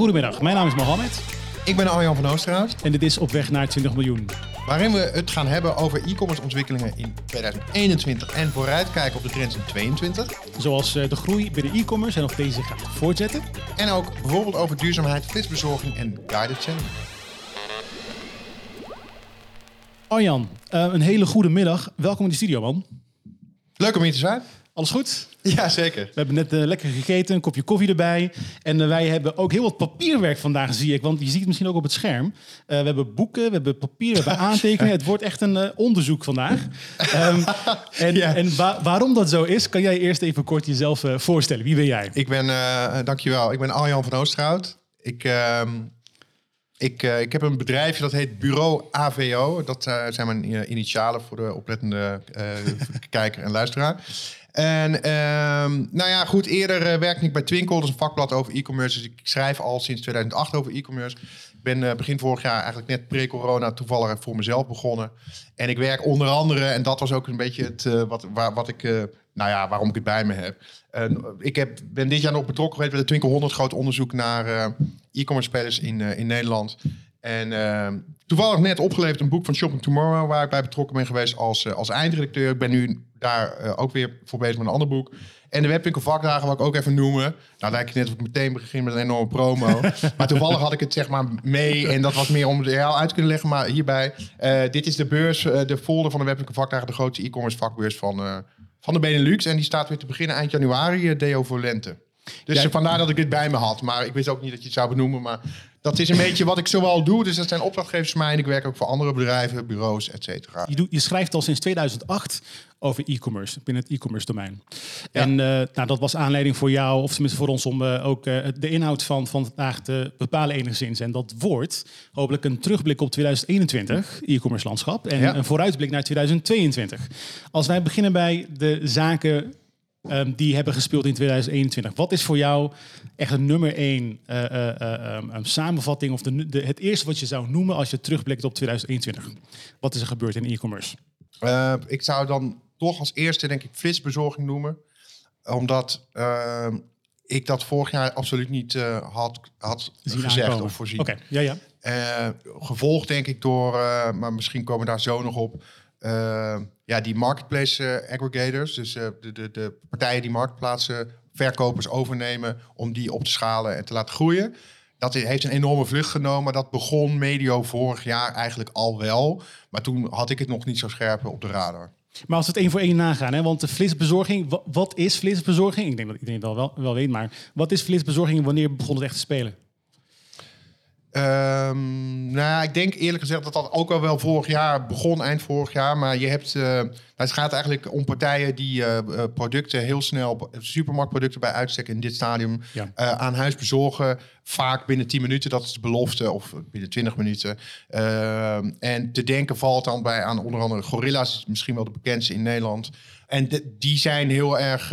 [0.00, 1.22] Goedemiddag, mijn naam is Mohammed
[1.64, 4.28] Ik ben Arjan van Oosterhout, en dit is Op weg naar 20 miljoen.
[4.66, 9.56] waarin we het gaan hebben over e-commerce ontwikkelingen in 2021 en vooruitkijken op de trends
[9.56, 10.58] in 2022.
[10.58, 13.42] Zoals eh, de groei bij de e-commerce en of deze gaat voortzetten.
[13.76, 16.82] En ook bijvoorbeeld over duurzaamheid, flitsbezorging en guided channel.
[20.08, 21.92] Arjan, eh, een hele goede middag.
[21.96, 22.84] Welkom in de studio, man.
[23.76, 24.42] Leuk om hier te zijn.
[24.80, 25.28] Alles goed?
[25.42, 26.04] Ja, zeker.
[26.04, 28.32] We hebben net eh, lekker gegeten, een kopje koffie erbij.
[28.62, 31.02] En eh, wij hebben ook heel wat papierwerk vandaag, zie ik.
[31.02, 32.34] Want je ziet het misschien ook op het scherm.
[32.66, 34.96] Eh, we hebben boeken, we hebben papier, we hebben aantekeningen.
[34.96, 36.60] Het wordt echt een onderzoek vandaag.
[37.12, 37.42] Ehm,
[37.98, 38.34] en Ja.
[38.34, 41.64] en wa- waarom dat zo is, kan jij eerst even kort jezelf voorstellen.
[41.64, 42.10] Wie ben jij?
[42.12, 42.46] Ik ben,
[43.04, 44.78] dankjewel, ik ben Arjan van Oosterhout.
[45.00, 45.68] Ik, ehm,
[46.76, 49.62] ik, ik heb een bedrijfje dat heet Bureau AVO.
[49.64, 52.20] Dat zijn mijn initialen voor de oplettende
[53.10, 54.04] kijker en luisteraar.
[54.60, 58.32] En ehm, nou ja, goed, eerder eh, werkte ik bij Twinkle, dat is een vakblad
[58.32, 58.98] over e-commerce.
[58.98, 61.16] Dus ik schrijf al sinds 2008 over e-commerce.
[61.52, 65.10] Ik ben eh, begin vorig jaar eigenlijk net pre-corona toevallig voor mezelf begonnen.
[65.54, 68.54] En ik werk onder andere, en dat was ook een beetje het, eh, wat, waar,
[68.54, 68.82] wat ik,
[69.34, 70.62] nou ja, waarom ik het bij me heb.
[71.38, 74.74] Ik heb, ben dit jaar nog betrokken geweest bij de Twinkle 100 groot onderzoek naar
[75.12, 76.76] e-commerce spelers in, in Nederland.
[77.20, 77.92] En eh,
[78.26, 81.64] toevallig net opgeleverd een boek van Shopping Tomorrow, waar ik bij betrokken ben geweest als,
[81.64, 82.50] eh, als eindredacteur.
[82.50, 85.12] Ik ben nu daar eh, ook weer voor bezig met een ander boek.
[85.48, 87.34] En de Webwinkel vakdagen wil ik ook even noemen.
[87.58, 89.80] Nou lijkt het net of ik meteen begin met een enorme promo.
[90.16, 91.88] maar toevallig had ik het zeg maar mee.
[91.88, 93.48] En dat was meer om het heel uit te kunnen leggen.
[93.48, 96.86] Maar hierbij, eh, dit is de beurs, de folder van de Webwinkel vakdagen.
[96.86, 98.44] De grootste e-commerce vakbeurs van,
[98.80, 99.44] van de Benelux.
[99.44, 101.96] En die staat weer te beginnen eind januari, Deo voor lente.
[102.44, 103.82] Dus vandaar dat ik dit bij me had.
[103.82, 105.22] Maar ik wist ook niet dat je het zou benoemen.
[105.22, 105.40] Maar
[105.80, 107.24] dat is een beetje wat ik zowel doe.
[107.24, 108.32] Dus dat zijn opdrachtgevers van mij.
[108.32, 110.66] En ik werk ook voor andere bedrijven, bureaus, et cetera.
[110.68, 112.42] Je, je schrijft al sinds 2008
[112.82, 114.62] over e-commerce, binnen het e-commerce domein.
[115.12, 118.26] En eh, nou, dat was aanleiding voor jou, of tenminste voor ons, om eh, ook
[118.26, 121.00] eh, de inhoud van, van vandaag te bepalen enigszins.
[121.00, 125.34] En dat wordt hopelijk een terugblik op 2021, e-commerce landschap, en Ja.
[125.34, 127.06] een vooruitblik naar 2022.
[127.50, 129.54] Als wij beginnen bij de zaken
[130.02, 131.94] ehm, die hebben gespeeld in 2021.
[131.94, 132.72] Wat is voor jou
[133.16, 137.18] echt een nummer één eh, eh, eh, ehm, een samenvatting of de, het eerste wat
[137.18, 139.42] je zou noemen als je terugblikt op 2021?
[139.80, 140.96] Wat is er gebeurd in e-commerce?
[141.86, 144.76] Ik zou dan toch als eerste, denk ik, flitsbezorging noemen.
[145.44, 146.06] Omdat
[147.26, 148.72] ik dat vorig jaar absoluut niet
[149.12, 150.64] had, had Zien gezegd aankomen.
[150.64, 151.00] of voorzien.
[151.00, 151.56] Oké, ja, ja.
[152.58, 153.72] Gevolgd denk ik door,
[154.14, 155.62] maar misschien komen we daar zo nog op,
[156.84, 158.74] ja, die marketplace eh, aggregators.
[158.74, 163.76] Dus eh, de, de, de partijen die marktplaatsen, verkopers overnemen om die op te schalen
[163.76, 164.54] en te laten groeien.
[164.98, 166.52] Dat heeft een enorme vlucht genomen.
[166.52, 169.42] Dat begon medio vorig jaar eigenlijk al wel.
[169.70, 171.90] Maar toen had ik het nog niet zo scherp op de radar.
[172.26, 175.16] Maar als we het één voor één nagaan, hè, want de flitsbezorging, wa- wat is
[175.16, 175.90] flitsbezorging?
[175.90, 178.94] Ik denk dat iedereen wel, wel, wel weet, maar wat is flitsbezorging en wanneer begon
[178.94, 179.54] het echt te spelen?
[181.10, 185.42] Ehm, nou, ik denk eerlijk gezegd dat dat ook al wel vorig jaar begon, eind
[185.42, 185.98] vorig jaar.
[185.98, 190.02] Maar je hebt, eh, nou, het gaat eigenlijk om partijen die eh, eh, producten heel
[190.02, 192.90] snel, supermarktproducten bij uitstek in dit stadium, Ja.
[192.94, 194.18] aan huis bezorgen.
[194.42, 197.58] Vaak binnen 10 minuten, dat is de belofte, of binnen 20 minuten.
[197.88, 201.90] Ehm, en te denken valt dan bij aan onder andere Gorilla's, is misschien wel de
[201.90, 202.90] bekendste in Nederland.
[203.26, 204.90] En de- die zijn heel erg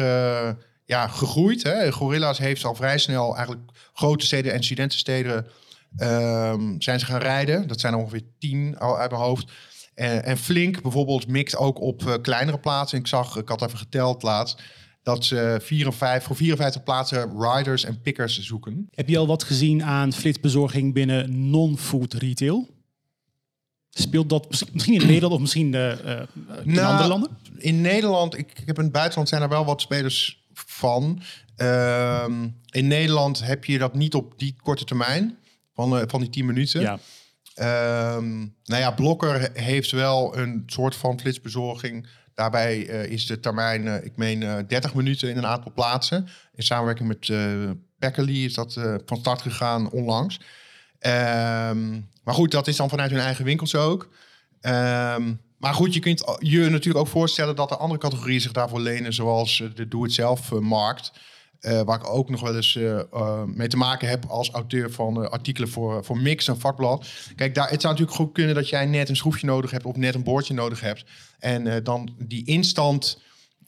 [0.86, 1.64] ja, gegroeid.
[1.64, 1.92] Hè.
[1.92, 5.46] Gorilla's heeft al vrij snel eigenlijk grote steden en studentensteden
[5.96, 7.68] ehm, zijn ze gaan rijden.
[7.68, 9.52] Dat zijn er ongeveer tien al uit mijn hoofd.
[9.94, 13.00] En, en Flink bijvoorbeeld mikt ook op eh, kleinere plaatsen.
[13.00, 14.62] Ik zag, ik had even geteld laatst,
[15.04, 18.88] dat ze 54, voor 54 plaatsen riders en pickers zoeken.
[18.92, 22.68] Heb je al wat gezien aan flitsbezorging binnen non-food retail?
[23.90, 26.28] Speelt dat misschien- in Nederland of misschien eh, eh,
[26.64, 27.38] in Nou, andere landen?
[27.58, 31.22] In Nederland, ik, ik heb in het buitenland zijn er wel wat spelers van.
[31.56, 35.38] Ehm, in Nederland heb je dat niet op die korte termijn
[35.78, 36.82] van, eh, van die 10 minuten.
[36.82, 37.00] Ja.
[37.56, 42.08] Ehm, nou ja, Blokker he- heeft wel een soort van flitsbezorging.
[42.34, 46.28] Daarbij eh, is de termijn, eh, ik meen, eh 30 minuten in een aantal plaatsen.
[46.56, 47.32] In samenwerking met
[48.00, 48.74] Packerly is dat
[49.06, 50.40] van start gegaan onlangs.
[51.00, 51.90] Ehm,
[52.24, 54.10] maar goed, dat is dan vanuit hun eigen winkels ook.
[54.62, 58.80] Ehm, maar goed, je kunt je natuurlijk ook voorstellen dat er andere categorieën zich daarvoor
[58.80, 61.12] lenen, zoals de doe-het-zelf-markt.
[61.68, 64.92] Eh, waar ik ook nog wel eens eh, eh, mee te maken heb als auteur
[64.92, 67.08] van artikelen voor, voor Mix, een vakblad.
[67.36, 69.96] Kijk, daar, het zou natuurlijk goed kunnen dat jij net een schroefje nodig hebt of
[69.96, 71.06] net een boordje nodig hebt.
[71.40, 73.22] En dan die instant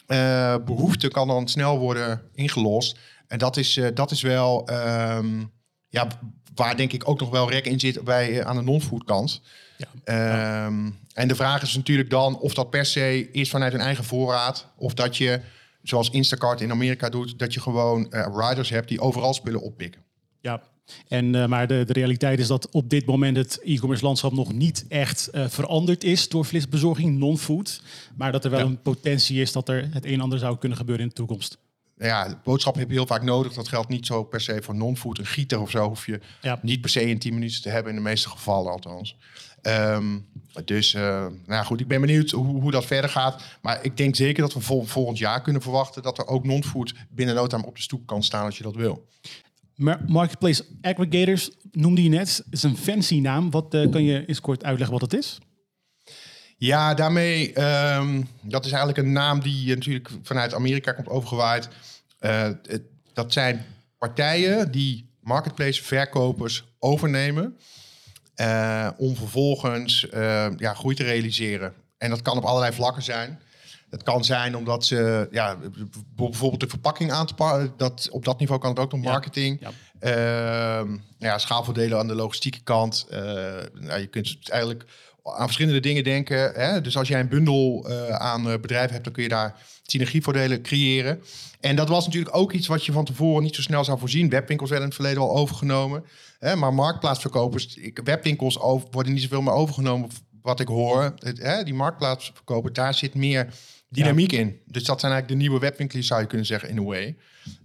[0.08, 2.98] eh, behoefte kan dan snel worden ingelost.
[3.28, 5.44] En dat is, dat is wel, ehm,
[5.90, 6.08] ja,
[6.56, 9.42] waar denk ik ook nog wel rek in zit bij, aan de non-food kant.
[9.78, 9.88] Ja.
[10.04, 14.04] Ehm, En de vraag is natuurlijk dan of dat per se is vanuit een eigen
[14.04, 14.68] voorraad.
[14.76, 15.42] Of dat je,
[15.90, 20.02] zoals Instacart in Amerika doet, dat je gewoon eh, riders hebt die overal spullen oppikken.
[20.42, 20.62] Ja.
[21.08, 24.54] En, uh, maar de, de realiteit is dat op dit moment het e-commerce landschap nog
[24.54, 27.82] niet echt uh, veranderd is door flitsbezorging, non-food.
[28.16, 28.66] Maar dat er wel ja.
[28.66, 31.58] een potentie is dat er het een en ander zou kunnen gebeuren in de toekomst.
[31.98, 33.54] Ja, boodschappen heb je heel vaak nodig.
[33.54, 35.18] Dat geldt niet zo per se voor non-food.
[35.18, 36.60] Een gieter of zo hoef je ja.
[36.62, 39.16] niet per se in 10 minuten te hebben, in de meeste gevallen althans.
[39.62, 40.28] Um,
[40.66, 43.44] dus uh, nou ja, goed, ik ben benieuwd hoe, hoe, dat verder gaat.
[43.62, 46.94] Maar ik denk zeker dat we vol, volgend jaar kunnen verwachten dat er ook non-food
[47.10, 49.08] binnen no time op de stoep kan staan als je dat wil.
[50.08, 52.44] Marketplace aggregators noemde je net.
[52.50, 53.52] is een fancy naam.
[53.52, 55.38] Wat uh, kan je eens kort uitleggen wat het is?
[56.58, 57.62] Ja, daarmee,
[57.96, 61.70] um, dat is eigenlijk een naam die natuurlijk vanuit Amerika komt overgewaaid.
[62.20, 62.82] Uh, het,
[63.14, 63.66] dat zijn
[63.98, 67.58] partijen die marketplace verkopers overnemen.
[68.42, 71.74] Uh, om vervolgens uh, ja, groei te realiseren.
[71.98, 73.40] En dat kan op allerlei vlakken zijn.
[73.90, 75.58] Het kan zijn omdat ze ja,
[76.16, 77.74] bijvoorbeeld de verpakking aan te pakken.
[77.78, 79.60] Dat, op dat niveau kan het ook nog marketing.
[79.60, 80.82] Ja, ja.
[80.82, 83.08] Uh, ja schaalvoordelen aan de logistieke kant.
[83.12, 83.20] Uh,
[83.74, 84.86] nou, je kunt eigenlijk
[85.36, 86.52] aan verschillende dingen denken.
[86.54, 86.82] Hè?
[86.82, 91.22] Dus als jij een bundel uh, aan bedrijven hebt, dan kun je daar synergievoordelen creëren.
[91.60, 94.30] En dat was natuurlijk ook iets wat je van tevoren niet zo snel zou voorzien.
[94.30, 96.04] Webwinkels werden in het verleden al overgenomen.
[96.40, 96.56] Hè?
[96.56, 100.10] Maar marktplaatsverkopers, webwinkels over, worden niet zoveel meer overgenomen.
[100.42, 101.64] Wat ik hoor, het, hè?
[101.64, 103.54] die marktplaatsverkoper, daar zit meer
[103.90, 104.60] dynamiek in.
[104.66, 107.16] Dus dat zijn eigenlijk de nieuwe webwinkels, zou je kunnen zeggen, in a way.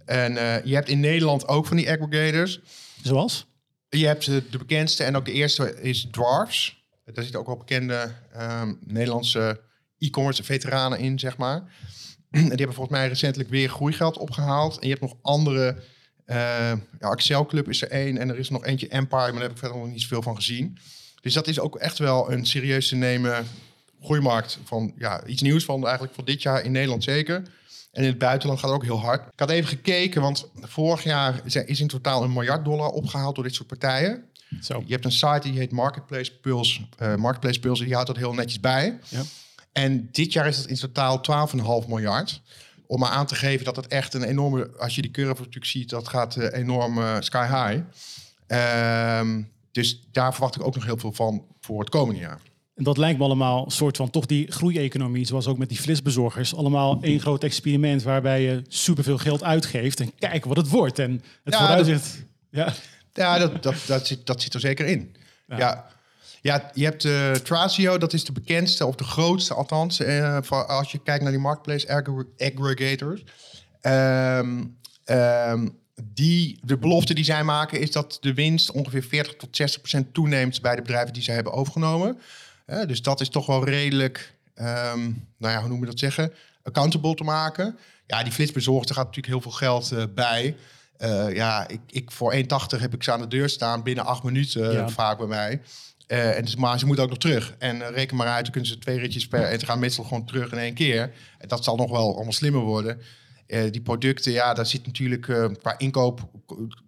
[0.05, 2.61] En uh, je hebt in Nederland ook van die aggregators.
[3.03, 3.47] Zoals?
[3.89, 6.84] Je hebt de, de bekendste en ook de eerste is Dwarfs.
[7.05, 9.61] Daar zitten ook wel bekende um, Nederlandse
[9.99, 11.73] e-commerce veteranen in, zeg maar.
[12.31, 14.75] en die hebben volgens mij recentelijk weer groeigeld opgehaald.
[14.75, 15.83] En je hebt nog andere...
[16.27, 16.37] Uh,
[17.01, 19.51] ja, Excel Club is er één en er is nog eentje Empire, maar daar heb
[19.51, 20.79] ik verder nog niet zoveel van gezien.
[21.21, 23.47] Dus dat is ook echt wel een serieus te nemen
[24.01, 27.43] groeimarkt van ja, iets nieuws van eigenlijk voor dit jaar in Nederland zeker.
[27.93, 29.33] En in het buitenland gaat het ook heel hard.
[29.33, 33.45] Ik had even gekeken, want vorig jaar is in totaal een miljard dollar opgehaald door
[33.45, 34.25] dit soort partijen.
[34.63, 34.83] Zo.
[34.87, 36.81] Je hebt een site die heet Marketplace Pulse.
[37.03, 38.99] Uh, Marketplace Pulse, die houdt dat heel netjes bij.
[39.09, 39.23] Ja.
[39.73, 41.21] En dit jaar is het in totaal
[41.83, 42.43] 12,5 miljard.
[42.87, 44.71] Om maar aan te geven dat het echt een enorme...
[44.79, 47.83] Als je die curve natuurlijk ziet, dat gaat uh, enorm uh, sky high.
[48.49, 49.39] Uh,
[49.73, 52.41] dus daar verwacht ik ook nog heel veel van voor het komende jaar.
[52.75, 55.79] En dat lijkt me allemaal een soort van toch die groeieconomie, zoals ook met die
[55.79, 56.55] flitsbezorgers.
[56.55, 60.99] Allemaal één groot experiment waarbij je superveel geld uitgeeft en kijk wat het wordt.
[60.99, 62.25] En het ja, vooruitzicht.
[62.51, 62.73] ja,
[63.17, 65.17] ja dat, dat, dat, zit, dat zit er zeker in.
[65.47, 65.59] Ja.
[65.59, 65.93] ja.
[66.41, 70.01] Ja, je hebt uh, Thrasio, dat is de bekendste of de grootste althans.
[70.01, 71.89] Uh, voor, als je kijkt naar die marketplace
[72.39, 73.25] aggregators.
[73.83, 79.57] Um, um, die, de belofte die zij maken is dat de winst ongeveer 40 tot
[79.57, 82.19] 60 procent toeneemt bij de bedrijven die zij hebben overgenomen.
[82.67, 86.33] Uh, dus dat is toch wel redelijk, um, nou ja, hoe noem je dat zeggen,
[86.63, 87.79] accountable te maken.
[88.07, 90.57] Ja, die flitsbezorgde gaat natuurlijk heel veel geld uh, bij.
[90.99, 92.41] Uh, ja, ik, ik, voor 1,80
[92.81, 94.89] heb ik ze aan de deur staan binnen acht minuten ja.
[94.89, 95.61] vaak bij mij.
[96.09, 97.55] Uh, en dus, maar ze moeten ook nog terug.
[97.59, 99.43] En uh, reken maar uit, dan kunnen ze twee ritjes per...
[99.43, 101.13] En ze gaan meestal gewoon terug in één keer.
[101.39, 103.01] En dat zal nog wel allemaal slimmer worden.
[103.47, 105.23] Uh, die producten, ja, daar zit natuurlijk
[105.59, 106.29] qua inkoop...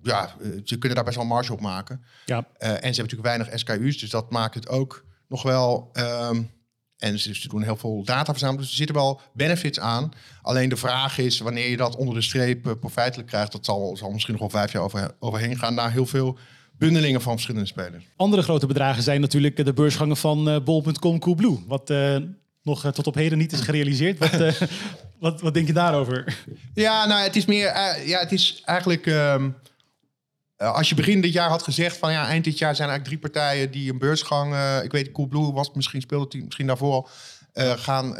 [0.03, 2.05] Ja, ze kunnen daar best wel marge op maken.
[2.25, 2.47] Ja.
[2.58, 5.91] en ze hebben natuurlijk weinig SKU's, dus dat maakt het ook nog wel...
[5.93, 6.50] Um,
[6.98, 10.10] en ze doen heel veel data verzamelen, dus er zitten wel benefits aan.
[10.43, 13.52] Alleen de vraag is, wanneer je dat onder de streep profijtelijk krijgt...
[13.52, 15.75] dat zal, zal misschien nog wel vijf jaar over, overheen gaan...
[15.75, 16.38] naar heel veel
[16.78, 18.04] bundelingen van verschillende spelers.
[18.16, 21.58] Andere grote bedragen zijn natuurlijk de beursgangen van uh, bol.com Coolblue.
[21.67, 22.17] Wat uh,
[22.62, 24.19] nog uh, tot op heden niet is gerealiseerd.
[24.19, 24.58] Wat,
[25.19, 26.44] wat, wat, denk je daarover?
[26.74, 27.67] Ja, nou, het is meer...
[28.06, 29.06] ja, het is eigenlijk...
[29.06, 29.56] Um,
[30.56, 33.32] als je begin dit jaar had gezegd van ja, eind dit jaar zijn eigenlijk drie
[33.32, 37.08] partijen die een beursgang, ik weet Coolblue was misschien speelde het misschien daarvoor al,
[37.77, 38.17] gaan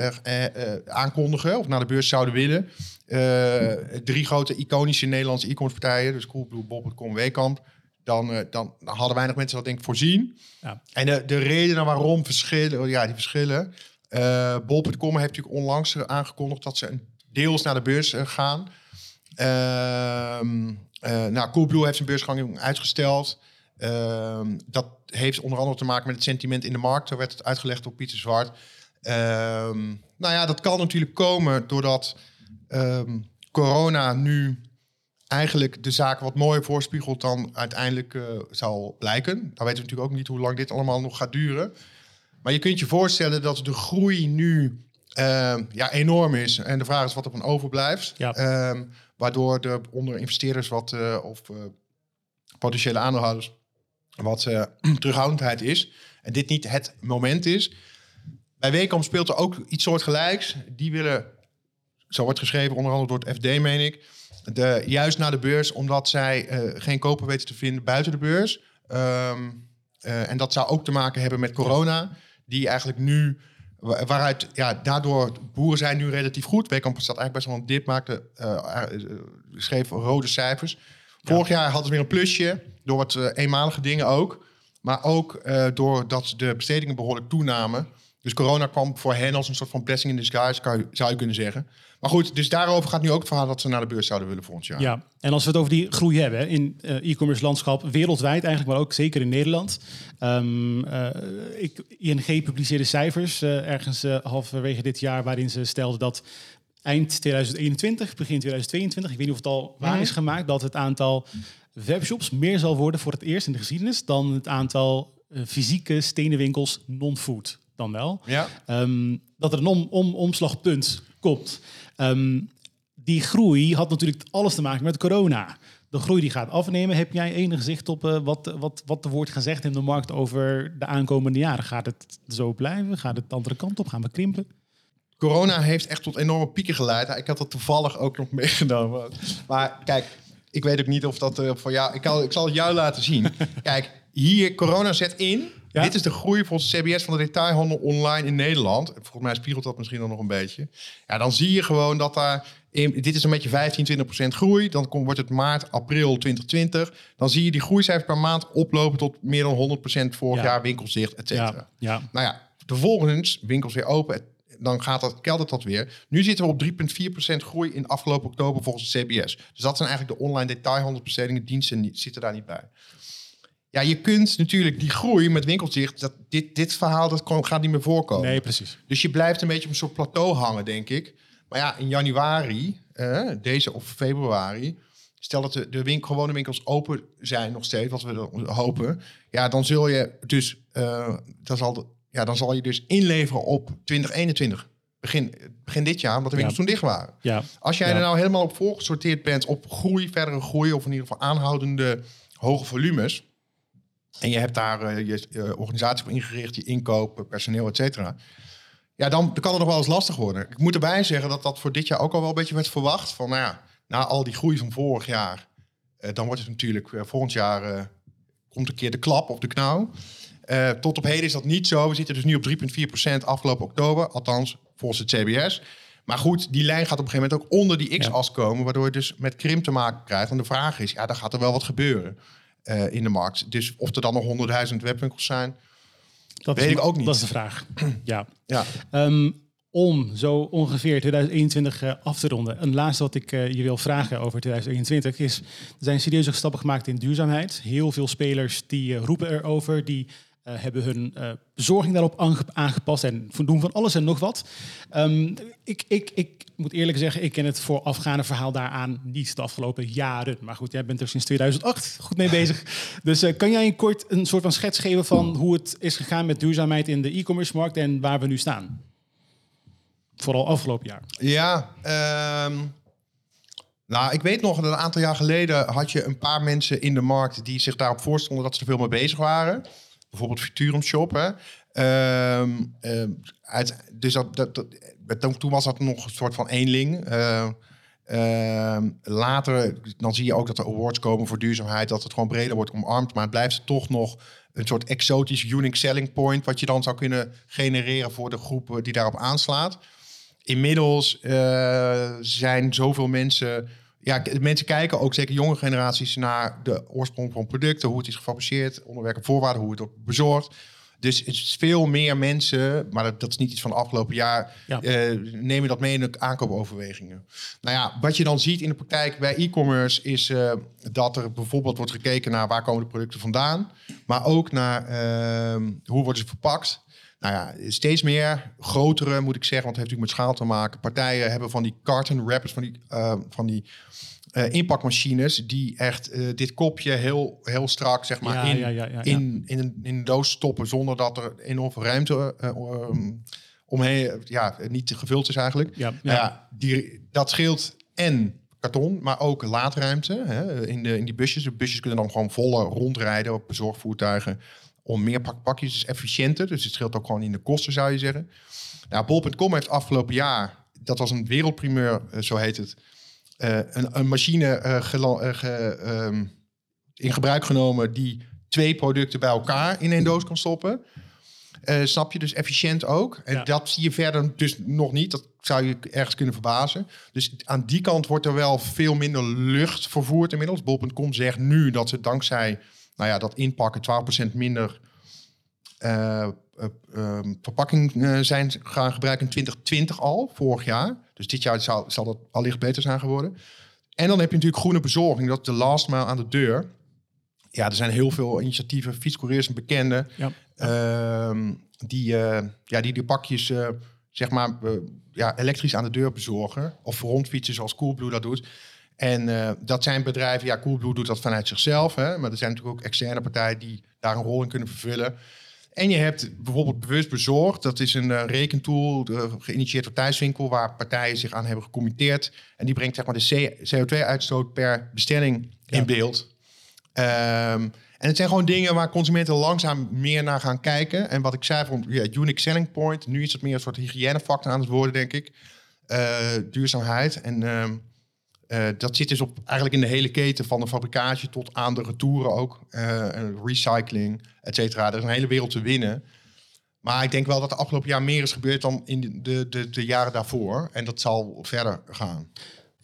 [0.87, 2.71] aankondigen of naar de beurs zouden willen.
[4.05, 7.61] drie grote iconische Nederlandse e-commerce partijen, dus Coolblue, Bol.com, Weekamp
[8.07, 10.38] dan, uh, dan hadden weinig mensen dat denk ik voorzien.
[10.61, 10.83] Ja.
[10.93, 13.75] En de, de redenen waarom verschillen, ja, die verschillen.
[14.11, 17.00] Uh, Bol.com heeft natuurlijk onlangs aangekondigd dat ze een
[17.33, 18.69] deels naar de beurs uh, gaan.
[19.35, 20.75] Ehm,
[21.31, 23.38] nou, Coolblue heeft zijn beursgang uitgesteld.
[23.76, 27.09] Ehm, dat heeft onder andere te maken met het sentiment in de markt.
[27.09, 28.59] Daar werd het uitgelegd door Pieter Zwart.
[29.03, 29.87] Ehm,
[30.17, 32.17] nou ja, dat kan natuurlijk komen doordat
[33.50, 34.61] corona nu
[35.26, 39.35] eigenlijk de zaak wat mooier voorspiegelt dan uiteindelijk uh, zal blijken.
[39.35, 41.73] Dan weten we natuurlijk ook niet hoe lang dit allemaal nog gaat duren.
[42.43, 44.85] Maar je kunt je voorstellen dat de groei nu
[45.19, 46.59] uh, ja, enorm is.
[46.59, 48.15] En de vraag is wat er van overblijft.
[48.17, 48.69] Ja.
[48.71, 51.42] Um, waardoor de onder investeerders wat, uh, of
[52.58, 53.52] potentiële aandeelhouders
[54.11, 54.42] wat
[54.99, 55.92] terughoudendheid is.
[56.23, 57.73] En dit niet het moment is.
[58.58, 60.56] Bij Weekamp speelt er ook iets soortgelijks.
[60.68, 61.26] Die willen
[62.08, 64.04] zo wordt geschreven, onder andere door het FD, meen ik.
[64.52, 68.18] De, juist naar de beurs, omdat zij eh, geen koper weten te vinden buiten de
[68.18, 68.61] beurs.
[68.87, 69.50] Ehm,
[70.00, 73.38] eh, en dat zou ook te maken hebben met corona, die eigenlijk nu,
[73.80, 76.68] waaruit, ja, daardoor, boeren zijn nu relatief goed.
[76.68, 79.00] Weekamp staat eigenlijk best wel een dip, maakte, eh, eh,
[79.54, 80.78] schreef rode cijfers.
[81.23, 84.45] Vorig jaar hadden ze weer een plusje, door wat eh, eenmalige dingen ook.
[84.80, 87.88] Maar ook eh, doordat de bestedingen behoorlijk toenamen.
[88.26, 91.16] Dus corona kwam voor hen als een soort van blessing in disguise, kan zou je
[91.16, 91.66] kunnen zeggen.
[92.00, 94.28] Maar goed, dus daarover gaat nu ook het verhaal dat ze naar de beurs zouden
[94.28, 94.80] willen volgend jaar.
[94.80, 98.66] Ja, en als we het over die groei hebben in eh, e-commerce landschap, wereldwijd eigenlijk,
[98.66, 99.78] maar ook zeker in Nederland.
[100.18, 101.11] Ehm, eh,
[101.62, 106.23] ik, ING publiceerde cijfers eh, ergens halverwege dit jaar, waarin ze stelden dat
[106.83, 110.00] eind 2021, begin 2022, ik weet niet of het al waar Mhm.
[110.02, 111.26] is gemaakt, dat het aantal
[111.73, 115.14] webshops meer zal worden voor het eerst in de geschiedenis dan het aantal
[115.47, 118.21] fysieke stenen winkels non-food dan wel.
[118.25, 118.49] Ja.
[118.66, 121.61] Ehm, dat er een om, om, omslagpunt komt.
[121.97, 122.40] Ehm,
[122.95, 125.56] die groei had natuurlijk alles te maken met corona.
[125.88, 126.97] De groei die gaat afnemen.
[126.97, 130.12] Heb jij enig zicht op eh, wat, wat, wat er wordt gezegd in de markt
[130.12, 131.64] over de aankomende jaren?
[131.64, 132.99] Gaat het zo blijven?
[132.99, 133.88] Gaat het de andere kant op?
[133.88, 134.47] Gaan we krimpen?
[135.16, 137.18] Corona heeft echt tot enorme pieken geleid.
[137.18, 139.11] Ik had dat toevallig ook nog meegenomen.
[139.47, 140.04] Maar kijk,
[140.50, 141.95] ik weet ook niet of dat eh, voor jou...
[141.95, 143.26] Ik, kan, ik zal het jou laten zien.
[143.62, 145.49] Kijk, hier, corona zet in.
[145.76, 145.83] Ja.
[145.83, 148.92] Dit is de groei volgens CBS van de detailhandel online in Nederland.
[148.95, 150.68] Volgens mij spiegelt dat misschien dan nog een beetje.
[151.06, 152.47] Ja, dan zie je gewoon dat daar...
[152.71, 154.68] In, dit is een beetje 15, 20 procent groei.
[154.68, 156.92] Dan komt, wordt het maart, april 2020.
[157.16, 160.49] Dan zie je die groeicijfers per maand oplopen tot meer dan 100 procent vorig Ja.
[160.49, 161.68] jaar winkels dicht, et cetera.
[161.78, 162.02] Ja, ja.
[162.12, 164.21] Nou ja, vervolgens winkels weer open.
[164.59, 166.04] Dan gaat dat, keldert dat weer.
[166.09, 169.37] Nu zitten we op 3,4% groei in afgelopen oktober volgens de CBS.
[169.37, 171.45] Dus dat zijn eigenlijk de online detailhandelsbestedingen.
[171.45, 172.64] Diensten zitten daar niet bij.
[173.70, 176.00] Ja, je kunt natuurlijk die groei met winkels dicht.
[176.00, 178.28] Dat, dit, dit verhaal dat kon- gaat niet meer voorkomen.
[178.28, 178.78] Nee, precies.
[178.87, 181.14] Dus je blijft een beetje op een soort plateau hangen, denk ik.
[181.49, 184.78] Maar ja, in januari, eh, deze of februari,
[185.18, 189.00] stel dat de, de wink, gewone winkels open zijn nog steeds, wat we hopen.
[189.30, 193.44] Ja, dan zul je dus, eh, dan zal, de- ja, dan zal je dus inleveren
[193.44, 194.68] op 2021.
[195.00, 196.64] Begin, begin dit jaar, omdat de winkels Ja.
[196.64, 197.14] toen dicht waren.
[197.20, 197.42] Ja.
[197.58, 197.94] Als jij Ja.
[197.94, 202.02] er nou helemaal op voorgesorteerd bent op groei, verdere groei, of in ieder geval aanhoudende
[202.32, 203.25] hoge volumes.
[204.20, 208.16] En je hebt daar eh, je organisatie op ingericht, je inkoop, eh, personeel, et cetera.
[208.94, 210.42] Ja, dan, dan kan het nog wel eens lastig worden.
[210.50, 212.68] Ik moet erbij zeggen dat dat voor dit jaar ook al wel een beetje werd
[212.68, 213.12] verwacht.
[213.12, 215.49] Van nou ja, na al die groei van vorig jaar,
[215.99, 217.90] eh, dan wordt het natuurlijk volgend jaar
[218.49, 219.90] komt een keer de klap of de knauw.
[220.80, 221.88] Tot op heden is dat niet zo.
[221.88, 225.62] We zitten dus nu op 3,4% afgelopen oktober, althans volgens het CBS.
[226.04, 228.85] Maar goed, die lijn gaat op een gegeven moment ook onder die x-as komen, waardoor
[228.85, 230.30] je dus met krimp te maken krijgt.
[230.30, 232.18] En de vraag is, ja, dan gaat er wel wat gebeuren
[232.66, 233.50] eh, in de markt.
[233.50, 234.25] Dus of er dan nog
[234.68, 235.56] 100.000 webwinkels zijn,
[236.35, 237.06] Dat Weet is, ik ook niet.
[237.06, 237.66] Dat is de vraag.
[238.04, 238.26] ja.
[238.46, 238.64] ja.
[238.90, 239.30] Ehm,
[239.70, 242.62] om zo ongeveer 2021 eh, af te ronden.
[242.62, 245.38] Een laatste wat ik eh, je wil vragen over 2021 is...
[245.38, 245.44] er
[245.78, 247.61] zijn serieuze stappen gemaakt in duurzaamheid.
[247.62, 250.06] Heel veel spelers die roepen erover, die
[250.50, 253.05] hebben hun eh, bezorging daarop aange- aangepast...
[253.05, 254.45] en doen van alles en nog wat.
[254.91, 255.35] Ehm,
[255.65, 259.87] ik, ik, ik moet eerlijk zeggen, ik ken het voorafgaande verhaal daaraan niet de afgelopen
[259.87, 260.37] jaren.
[260.41, 262.62] Maar goed, jij bent er sinds 2008 goed mee bezig.
[263.03, 265.97] Dus eh, kan jij een kort een soort van schets geven van hoe het is
[265.97, 268.83] gegaan met duurzaamheid in de e-commerce markt en waar we nu staan?
[270.17, 271.03] Vooral afgelopen jaar.
[271.09, 272.59] Ja, ehm,
[273.87, 276.95] nou, ik weet nog dat een aantal jaar geleden had je een paar mensen in
[276.95, 279.65] de markt die zich daarop voorstonden dat ze er veel mee bezig waren.
[280.11, 281.11] Bijvoorbeeld Futurum Shop.
[281.11, 281.31] Hè.
[281.73, 283.11] Ehm, ehm,
[283.93, 287.05] dus dat, dat, dat- toen- toen was dat nog een soort van eenling.
[287.05, 287.49] Eh,
[288.05, 292.29] ehm, later, dan zie je ook dat er awards komen voor duurzaamheid, dat het gewoon
[292.29, 294.17] breder wordt omarmd, maar het blijft toch nog
[294.53, 298.79] een soort exotisch unique selling point, wat je dan zou kunnen genereren voor de groep
[298.83, 299.79] die daarop aanslaat.
[300.43, 303.69] Inmiddels eh, zijn zoveel mensen.
[304.07, 308.17] Ja, mensen kijken ook zeker jonge generaties naar de oorsprong van producten, hoe het is
[308.17, 310.55] gefabriceerd, onderwerpen, voorwaarden, hoe het wordt bezorgd.
[311.01, 314.15] Dus het is veel meer mensen, maar dat, dat is niet iets van het afgelopen
[314.15, 314.81] jaar, Ja.
[314.83, 317.27] eh, nemen dat mee in de aankoopoverwegingen.
[317.61, 320.53] Nou ja, wat je dan ziet in de praktijk bij e-commerce is eh,
[320.93, 323.71] dat er bijvoorbeeld wordt gekeken naar waar komen de producten vandaan,
[324.07, 326.85] maar ook naar ehm, hoe worden ze verpakt.
[327.30, 330.45] Nou ja, steeds meer grotere, moet ik zeggen, want het heeft natuurlijk met schaal te
[330.45, 330.80] maken.
[330.80, 333.64] Partijen hebben van die carton wrappers, van die, eh, van die
[334.30, 338.68] eh, inpakmachines, die echt eh, dit kopje heel, heel strak, zeg maar, Ja, in, ja,
[338.68, 342.49] ja, in, in, een, in een doos stoppen, zonder dat er enorm veel ruimte eh,
[342.49, 343.23] um,
[343.66, 345.76] omheen, ja, niet gevuld is eigenlijk.
[345.76, 346.12] Ja, Nou ja.
[346.12, 351.45] ja, die, dat scheelt en karton, maar ook laadruimte hè, in, de, in die busjes.
[351.45, 354.40] De busjes kunnen dan gewoon volle rondrijden op bezorgvoertuigen
[354.87, 355.73] om meer pak pakjes.
[355.73, 358.31] Dus efficiënter, dus het scheelt ook gewoon in de kosten, zou je zeggen.
[358.88, 362.76] Nou, Bol.com heeft afgelopen jaar dat was een wereldprimeur, eh, zo heet het.
[363.37, 366.25] Eh, een, een machine eh, ge- ehm,
[366.95, 370.81] in gebruik genomen die twee producten bij elkaar in één doos kan stoppen.
[371.85, 372.19] Snap je?
[372.19, 373.21] Dus efficiënt ook.
[373.25, 373.43] En Ja.
[373.45, 375.11] dat zie je verder dus nog niet.
[375.11, 376.87] Dat zou je ergens kunnen verbazen.
[377.12, 380.62] Dus aan die kant wordt er wel veel minder lucht vervoerd inmiddels.
[380.62, 382.59] Bol.com zegt nu dat ze dankzij
[382.97, 383.83] nou ja, dat inpakken
[384.31, 384.81] 12% minder
[385.79, 386.31] eh, eh,
[386.95, 390.97] ehm, verpakking eh, zijn gaan gebruiken in 2020 al, vorig jaar.
[391.15, 393.37] Dus dit jaar zal, zal dat allicht beter zijn geworden.
[393.95, 395.29] En dan heb je natuurlijk groene bezorging.
[395.29, 396.71] Dat is de last mile aan de deur.
[397.50, 398.95] Ja, er zijn heel veel initiatieven.
[398.95, 400.07] Fietscouriers, een bekende.
[400.17, 400.33] Ja.
[400.57, 401.55] Ehm,
[401.87, 402.17] die,
[402.65, 403.53] ja, die de pakjes
[404.11, 404.59] zeg maar
[405.12, 406.75] ja, elektrisch aan de deur bezorgen.
[406.83, 408.49] Of rondfietsen zoals Coolblue dat doet.
[408.97, 411.95] En eh, dat zijn bedrijven, ja, Coolblue doet dat vanuit zichzelf.
[411.95, 415.19] Hè, maar er zijn natuurlijk ook externe partijen die daar een rol in kunnen vervullen.
[415.73, 417.62] En je hebt bijvoorbeeld Bewust Bezorgd.
[417.62, 420.49] Dat is een eh, rekentool eh, geïnitieerd door Thuiswinkel...
[420.49, 422.33] waar partijen zich aan hebben gecommitteerd.
[422.57, 425.79] En die brengt zeg maar, de CO2-uitstoot per bestelling Ja.
[425.79, 426.35] in beeld.
[426.93, 427.62] Ehm,
[427.99, 431.11] en het zijn gewoon dingen waar consumenten langzaam meer naar gaan kijken.
[431.11, 433.07] En wat ik zei, van ja, unique selling point.
[433.07, 435.33] Nu is het meer een soort hygiënefactor aan het worden, denk ik.
[436.50, 437.21] Duurzaamheid.
[437.21, 437.75] En ehm,
[438.47, 441.75] eh, dat zit dus op, eigenlijk in de hele keten van de fabricage tot aan
[441.75, 442.61] de retouren ook.
[442.71, 443.09] Eh,
[443.45, 444.87] recycling, et cetera.
[444.87, 446.05] Er is een hele wereld te winnen.
[446.81, 449.71] Maar ik denk wel dat de afgelopen jaar meer is gebeurd dan in de, de,
[449.71, 450.69] de jaren daarvoor.
[450.73, 452.33] En dat zal verder gaan.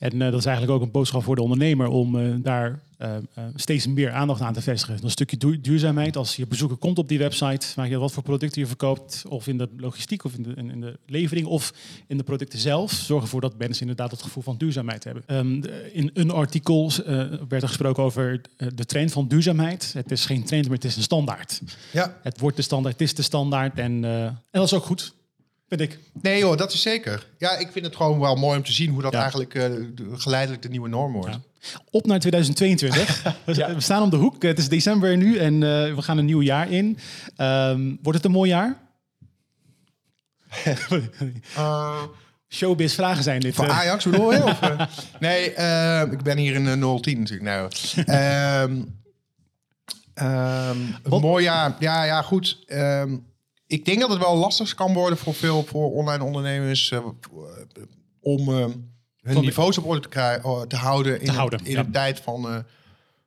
[0.02, 3.16] En eh, dat is eigenlijk ook een boodschap voor de ondernemer om eh, daar eh,
[3.54, 4.98] steeds meer aandacht aan te vestigen.
[5.02, 6.16] Een stukje duur- duurzaamheid.
[6.16, 9.46] Als je bezoeker komt op die website, maak je wat voor producten je verkoopt, of
[9.46, 11.72] in de logistiek, of in de, in, de levering, of
[12.06, 12.92] in de producten zelf.
[12.92, 15.22] Zorg ervoor dat mensen inderdaad het gevoel van duurzaamheid hebben.
[15.26, 16.92] Ehm, in een artikel
[17.48, 18.40] werd er gesproken over
[18.74, 19.92] de trend van duurzaamheid.
[19.92, 21.62] Het is geen trend, maar het is een standaard.
[21.92, 23.78] Ja, Het wordt de standaard, het is de standaard.
[23.78, 25.14] En, en dat is ook goed,
[25.78, 25.98] vind ik.
[26.22, 27.26] nee joh, dat is zeker.
[27.38, 29.20] Ja, ik vind het gewoon wel mooi om te zien hoe dat Ja.
[29.20, 29.62] eigenlijk eh,
[29.94, 31.28] de- geleidelijk de nieuwe norm wordt.
[31.30, 31.40] Ja.
[31.90, 33.22] Op naar 2022.
[33.44, 34.42] we, we staan om de hoek.
[34.42, 36.98] Het is december nu en eh, we gaan een nieuw jaar in.
[37.36, 38.76] Ehm, wordt het een mooi jaar?
[41.56, 42.02] Eh,
[42.48, 43.54] Showbiz vragen zijn dit.
[43.54, 43.78] Voor eh.
[43.78, 44.42] Ajax bedoel je?
[44.44, 44.60] Of,
[45.20, 45.44] nee,
[46.10, 47.42] ik ben hier in eh, 010 natuurlijk.
[47.42, 47.70] Nou,
[48.06, 48.82] ehm,
[50.14, 51.76] ehm, een mooi jaar.
[51.78, 52.64] Ja, ja, goed.
[53.72, 57.06] Ik denk dat het wel lastig kan worden voor veel voor online ondernemers eh,
[58.20, 58.66] om eh,
[59.22, 61.78] hun niveaus op orde te, krijgen, te houden in, Te houden, in ja.
[61.78, 62.56] een tijd van eh,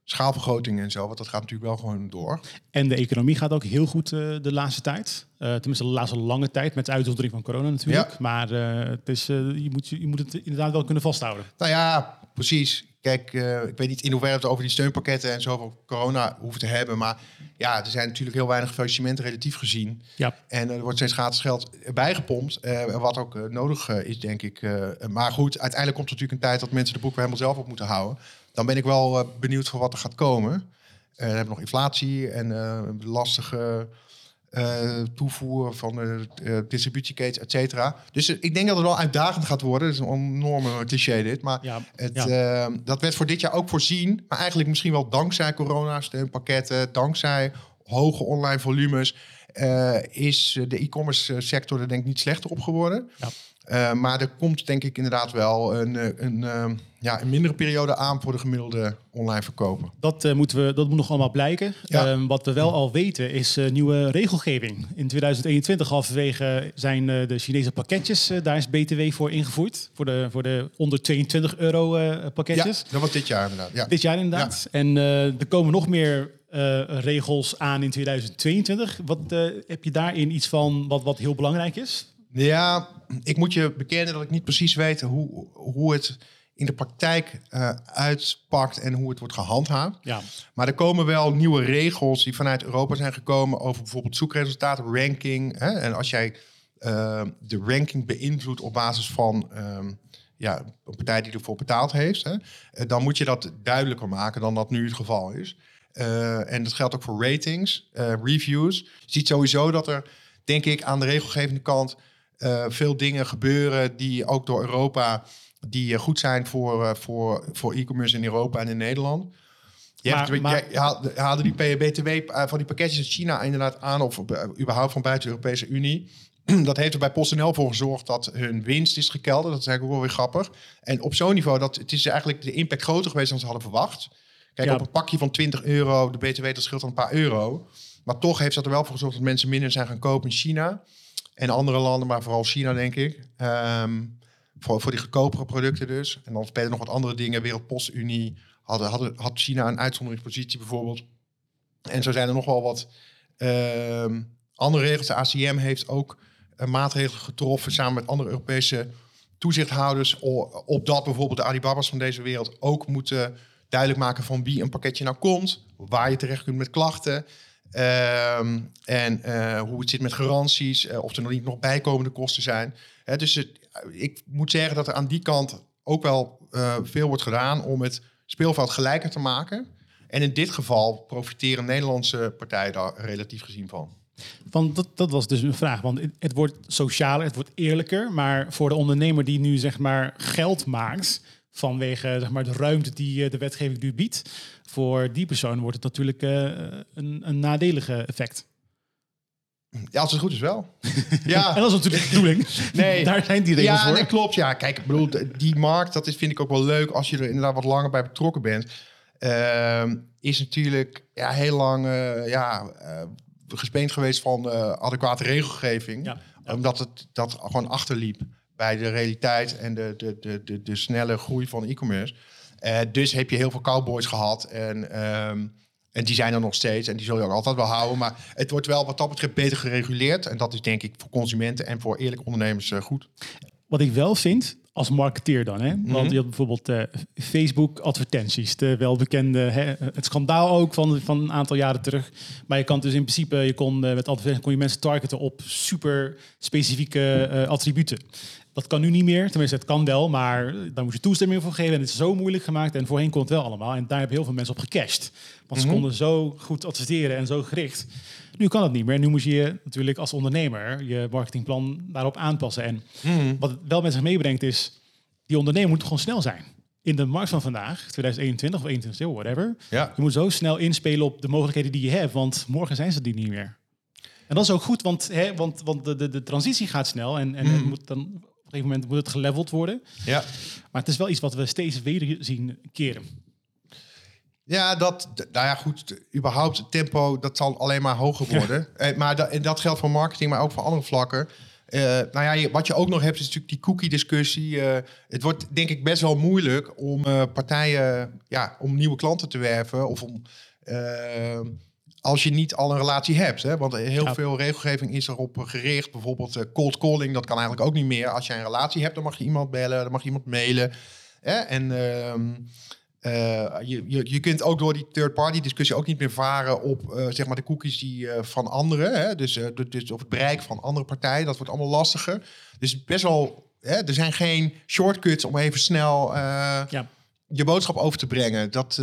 [0.04, 1.06] schaalvergroting en zo.
[1.06, 2.40] Want dat gaat natuurlijk wel gewoon door.
[2.72, 5.28] En de economie gaat ook heel goed eh, de laatste tijd.
[5.46, 6.76] Eh, tenminste, de laatste lange tijd.
[6.76, 8.10] Met uitzondering van corona natuurlijk.
[8.10, 8.16] Ja.
[8.20, 11.46] Maar eh, het is, eh, je, moet, je moet het inderdaad wel kunnen vasthouden.
[11.58, 12.86] Nou ja, precies.
[13.02, 13.34] Kijk,
[13.68, 16.98] ik weet niet in hoeverre het over die steunpakketten en zo corona hoeven te hebben.
[16.98, 17.18] Maar
[17.58, 20.02] ja, er zijn natuurlijk heel weinig faillissementen relatief gezien.
[20.16, 20.36] Ja.
[20.48, 22.60] En er wordt steeds gratis geld bijgepompt.
[22.92, 24.62] wat ook nodig is, denk ik.
[25.10, 27.58] maar goed, uiteindelijk komt er natuurlijk een tijd dat mensen de boek weer helemaal zelf
[27.58, 28.18] op moeten houden.
[28.52, 30.70] Dan ben ik wel benieuwd voor wat er gaat komen.
[31.16, 33.88] We hebben nog inflatie en lastige
[34.56, 37.96] eh, toevoer van de eh, distributieketen, et cetera.
[38.12, 39.88] Dus eh, ik denk dat het wel uitdagend gaat worden.
[39.88, 41.42] Dat is een enorme cliché dit.
[41.42, 42.70] Maar Ja, het, ja.
[42.84, 44.26] dat werd voor dit jaar ook voorzien.
[44.28, 47.52] Maar eigenlijk misschien wel dankzij corona-steunpakketten, dankzij
[47.84, 49.16] hoge online volumes,
[50.12, 53.10] is de e-commerce sector er denk ik niet slechter op geworden.
[53.68, 53.94] Ja.
[53.94, 58.32] Maar er komt denk ik inderdaad wel een, een, ja, een mindere periode aan voor
[58.32, 59.90] de gemiddelde online verkoper.
[60.00, 61.74] Dat, eh, moeten we, dat moet nog allemaal blijken.
[61.84, 62.06] Ja.
[62.06, 64.88] Ehm, wat we wel al weten is eh, nieuwe regelgeving.
[64.96, 69.90] In 2021 halverwege zijn eh, de Chinese pakketjes, daar is BTW voor ingevoerd.
[69.94, 72.84] Voor de, voor de onder 22 euro eh, Ja, pakketjes.
[72.92, 73.76] dat was dit jaar inderdaad.
[73.76, 73.86] Ja.
[73.86, 74.68] Dit jaar inderdaad.
[74.72, 76.32] En er komen nog meer
[76.88, 79.00] regels aan in 2022.
[79.06, 79.20] Wat
[79.68, 82.06] heb je daarin iets van wat, wat heel belangrijk is?
[82.32, 82.88] Ja,
[83.24, 86.18] ik moet je bekennen dat ik niet precies weet hoe, hoe het
[86.56, 89.98] in de praktijk eh, uitpakt en hoe het wordt gehandhaafd.
[90.02, 90.22] Ja,
[90.54, 95.60] Maar er komen wel nieuwe regels die vanuit Europa zijn gekomen over bijvoorbeeld zoekresultaten, ranking.
[95.60, 95.70] Hè?
[95.70, 96.36] En als jij
[96.78, 99.92] eh, de ranking beïnvloedt op basis van ehm,
[100.38, 102.36] ja, een partij die ervoor betaald heeft, hè?
[102.72, 105.58] eh, dan moet je dat duidelijker maken dan dat nu het geval is.
[106.46, 107.90] En dat geldt ook voor ratings,
[108.24, 108.80] reviews.
[108.80, 110.10] Je ziet sowieso dat er,
[110.44, 111.96] denk ik, aan de regelgevende kant
[112.68, 115.24] veel dingen gebeuren die ook door Europa
[115.70, 119.34] die eh, goed zijn voor, eh, voor, voor e-commerce in Europa en in Nederland.
[119.96, 123.42] Je Maar- hebt- maar- jij- je haalde, die BTW eh, van die pakketjes uit China
[123.42, 124.20] inderdaad aan, of
[124.60, 126.10] überhaupt van buiten de Europese Unie.
[126.64, 129.54] Dat heeft er bij PostNL voor gezorgd dat hun winst is gekelderd.
[129.54, 130.52] Dat is eigenlijk ook wel weer grappig.
[130.82, 133.64] En op zo'n niveau, dat, het is eigenlijk de impact groter geweest dan ze hadden
[133.64, 134.08] verwacht.
[134.54, 134.74] Kijk, Ja.
[134.74, 137.68] op een pakje van 20 euro, de BTW, dat scheelt dan een paar euro.
[138.04, 140.36] Maar toch heeft dat er wel voor gezorgd dat mensen minder zijn gaan kopen in
[140.36, 140.82] China.
[141.34, 143.28] En andere landen, maar vooral China, denk ik.
[143.38, 144.02] Ehm,
[144.66, 146.20] Voor, voor die goedkopere producten dus.
[146.24, 147.42] En dan spelen nog wat andere dingen.
[147.42, 151.04] Wereldpostunie hadden, had China een uitzonderingspositie bijvoorbeeld.
[151.82, 152.88] En zo zijn er nog wel wat
[153.38, 154.22] ehm,
[154.56, 155.08] andere regels.
[155.08, 156.18] De ACM heeft ook
[156.58, 158.88] uh, maatregelen getroffen samen met andere Europese
[159.38, 160.20] toezichthouders.
[160.66, 163.38] Op dat bijvoorbeeld de Alibabas van deze wereld ook moeten
[163.70, 165.64] duidelijk maken van wie een pakketje nou komt.
[165.78, 167.26] Waar je terecht kunt met klachten.
[167.72, 170.86] Ehm, en uh, hoe het zit met garanties.
[170.86, 172.76] Uh, of er nog niet nog bijkomende kosten zijn.
[173.06, 173.48] Dus
[173.92, 177.82] ik moet zeggen dat er aan die kant ook wel uh, veel wordt gedaan om
[177.82, 179.68] het speelveld gelijker te maken.
[180.08, 183.94] En in dit geval profiteren Nederlandse partijen daar relatief gezien van.
[184.50, 185.82] Want dat, dat was dus een vraag.
[185.82, 188.12] Want het, wordt socialer, het wordt eerlijker.
[188.12, 192.94] Maar voor de ondernemer die nu zeg maar geld maakt vanwege zeg maar, de ruimte
[192.94, 194.22] die eh, de wetgeving nu biedt,
[194.64, 196.42] voor die persoon wordt het natuurlijk uh,
[196.94, 198.48] een, een nadelige effect.
[199.92, 200.68] Ja, als het goed is wel.
[201.26, 201.56] ja.
[201.56, 202.48] en dat is natuurlijk de bedoeling.
[202.74, 203.04] nee.
[203.04, 203.94] Daar zijn die regels ja, voor.
[203.94, 204.34] Nee, klopt.
[204.34, 207.18] Ja, kijk, ik bedoel, die markt, dat is, vind ik ook wel leuk als je
[207.18, 208.66] er inderdaad wat langer bij betrokken bent.
[209.20, 209.84] Uh,
[210.20, 213.02] is natuurlijk ja, heel lang uh, ja, uh,
[213.48, 216.06] gespeend geweest van adequate regelgeving.
[216.06, 216.18] Ja.
[216.54, 218.22] Omdat het dat gewoon achterliep
[218.56, 222.14] bij de realiteit en de, de, de, de, de snelle groei van e-commerce.
[222.92, 224.44] dus heb je heel veel cowboys gehad.
[224.44, 225.54] En um,
[225.96, 227.98] en die zijn er nog steeds en die zul je ook altijd wel houden.
[227.98, 230.26] Maar het wordt wel wat dat betreft beter gereguleerd.
[230.26, 233.08] En dat is denk ik voor consumenten en voor eerlijke ondernemers uh, goed.
[233.68, 235.68] Wat ik wel vind, als marketeer dan, hè?
[235.68, 236.10] want mm -hmm.
[236.10, 236.82] je had bijvoorbeeld uh,
[237.16, 239.74] Facebook advertenties, de welbekende, hè?
[239.94, 242.12] het schandaal ook van, van een aantal jaren terug.
[242.48, 245.20] Maar je kan dus in principe, je kon uh, met advertenties kon je mensen targeten
[245.20, 247.98] op super specifieke uh, attributen.
[248.56, 249.30] Dat kan nu niet meer.
[249.30, 251.74] Tenminste, het kan wel, maar daar moet je toestemming voor geven.
[251.74, 252.76] En het is zo moeilijk gemaakt.
[252.76, 253.76] En voorheen kon het wel allemaal.
[253.76, 255.12] En daar hebben heel veel mensen op gecashed.
[255.48, 255.82] Want ze mm -hmm.
[255.82, 257.88] konden zo goed adverteren en zo gericht.
[258.38, 259.00] Nu kan het niet meer.
[259.00, 262.64] Nu moet je natuurlijk als ondernemer je marketingplan daarop aanpassen.
[262.64, 263.38] En mm -hmm.
[263.40, 264.82] wat het wel met zich meebrengt is,
[265.26, 266.44] die ondernemer moet gewoon snel zijn.
[266.82, 269.56] In de markt van vandaag, 2021 of 2021, whatever.
[269.70, 269.94] Ja.
[269.96, 272.14] Je moet zo snel inspelen op de mogelijkheden die je hebt.
[272.14, 273.58] Want morgen zijn ze die niet meer.
[274.28, 277.20] En dat is ook goed, want, hè, want, want de, de, de transitie gaat snel.
[277.20, 277.54] En, en mm.
[277.54, 279.84] het moet dan op een gegeven moment moet het geleveld worden.
[280.06, 280.24] Ja.
[280.72, 283.04] Maar het is wel iets wat we steeds weer zien keren.
[284.44, 288.68] Ja, dat, nou ja, goed, überhaupt het tempo, dat zal alleen maar hoger worden.
[288.78, 288.86] Ja.
[288.86, 291.30] Eh, maar dat, en dat geldt voor marketing, maar ook voor andere vlakken.
[291.70, 291.82] Uh,
[292.12, 294.56] nou ja, wat je ook nog hebt, is natuurlijk die cookie-discussie.
[294.56, 294.78] Uh,
[295.08, 299.38] het wordt denk ik best wel moeilijk om uh, partijen, ja, om nieuwe klanten te
[299.38, 299.88] werven.
[299.88, 300.22] Of om,
[302.06, 303.44] als je niet al een relatie hebt.
[303.44, 303.58] Hè?
[303.58, 304.14] Want heel ja.
[304.14, 305.92] veel regelgeving is erop gericht.
[305.92, 308.08] Bijvoorbeeld cold calling, dat kan eigenlijk ook niet meer.
[308.08, 310.72] Als jij een relatie hebt, dan mag je iemand bellen, dan mag je iemand mailen.
[311.22, 311.34] Hè?
[311.36, 311.72] En...
[311.72, 312.22] ehm,
[313.06, 313.12] Uh,
[313.62, 317.08] je, je, je kunt ook door die third-party discussie ook niet meer varen op uh,
[317.10, 319.02] zeg maar de cookies die uh, van anderen.
[319.02, 319.16] Hè?
[319.16, 319.40] Dus,
[319.70, 321.26] dus op het bereik van andere partijen.
[321.26, 322.22] Dat wordt allemaal lastiger.
[322.60, 323.76] Dus best wel, hè?
[323.76, 326.88] er zijn geen shortcuts om even snel ja.
[327.28, 328.52] Je boodschap over te brengen.
[328.52, 328.82] Dat,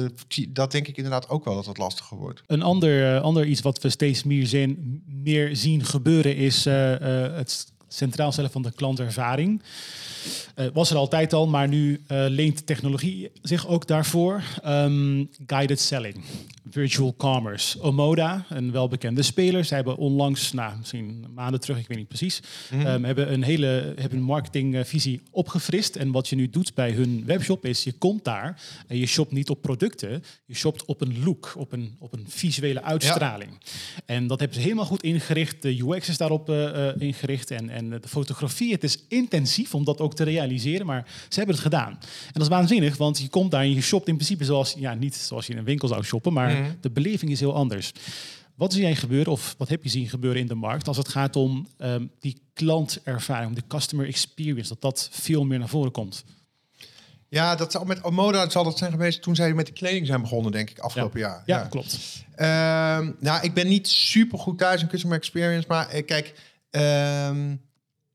[0.49, 2.43] dat denk ik inderdaad ook wel dat het lastiger wordt.
[2.47, 8.33] Een ander, ander iets wat we steeds meer, zien, meer zien gebeuren is het centraal
[8.33, 9.63] stellen van de klantervaring.
[10.57, 14.43] Uh, was er altijd al, maar nu uh, leent technologie zich ook daarvoor.
[14.67, 16.25] Um, guided selling,
[16.71, 17.83] virtual commerce.
[17.83, 19.65] Omoda, een welbekende speler.
[19.65, 22.87] Zij hebben onlangs, nou, misschien maanden terug, ik weet niet precies, mm -hmm.
[22.87, 25.97] um, hebben een hele hebben een marketingvisie opgefrist.
[25.97, 29.33] En wat je nu doet bij hun webshop is, je komt daar en je shopt
[29.33, 33.51] niet op producten, je shopt op een look, op een, op een visuele uitstraling.
[33.51, 34.01] Ja.
[34.07, 35.63] En dat hebben ze helemaal goed ingericht.
[35.63, 38.73] De UX is daarop uh, ingericht en, en de fotografie.
[38.73, 41.91] Het is intensief om dat ook te realiseren, maar ze hebben het gedaan.
[42.27, 44.95] En dat is waanzinnig, want je komt daar en je shopt in principe zoals, ja,
[44.95, 46.77] niet zoals je in een winkel zou shoppen, maar mm.
[46.81, 47.93] de beleving is heel anders.
[48.55, 51.09] Wat zie jij gebeuren, of wat heb je zien gebeuren in de markt als het
[51.09, 55.93] gaat om um, die klantervaring, om de customer experience, dat dat veel meer naar voren
[55.93, 56.25] komt?
[57.29, 60.21] Ja, dat zal met Omoda zal dat zijn geweest toen zij met de kleding zijn
[60.21, 61.27] begonnen, denk ik, afgelopen ja.
[61.27, 61.43] jaar.
[61.47, 61.67] Ja, ja.
[61.67, 61.99] klopt.
[62.37, 66.35] Um, nou, ik ben niet super goed thuis in customer experience, maar uh, kijk,
[66.71, 67.61] um,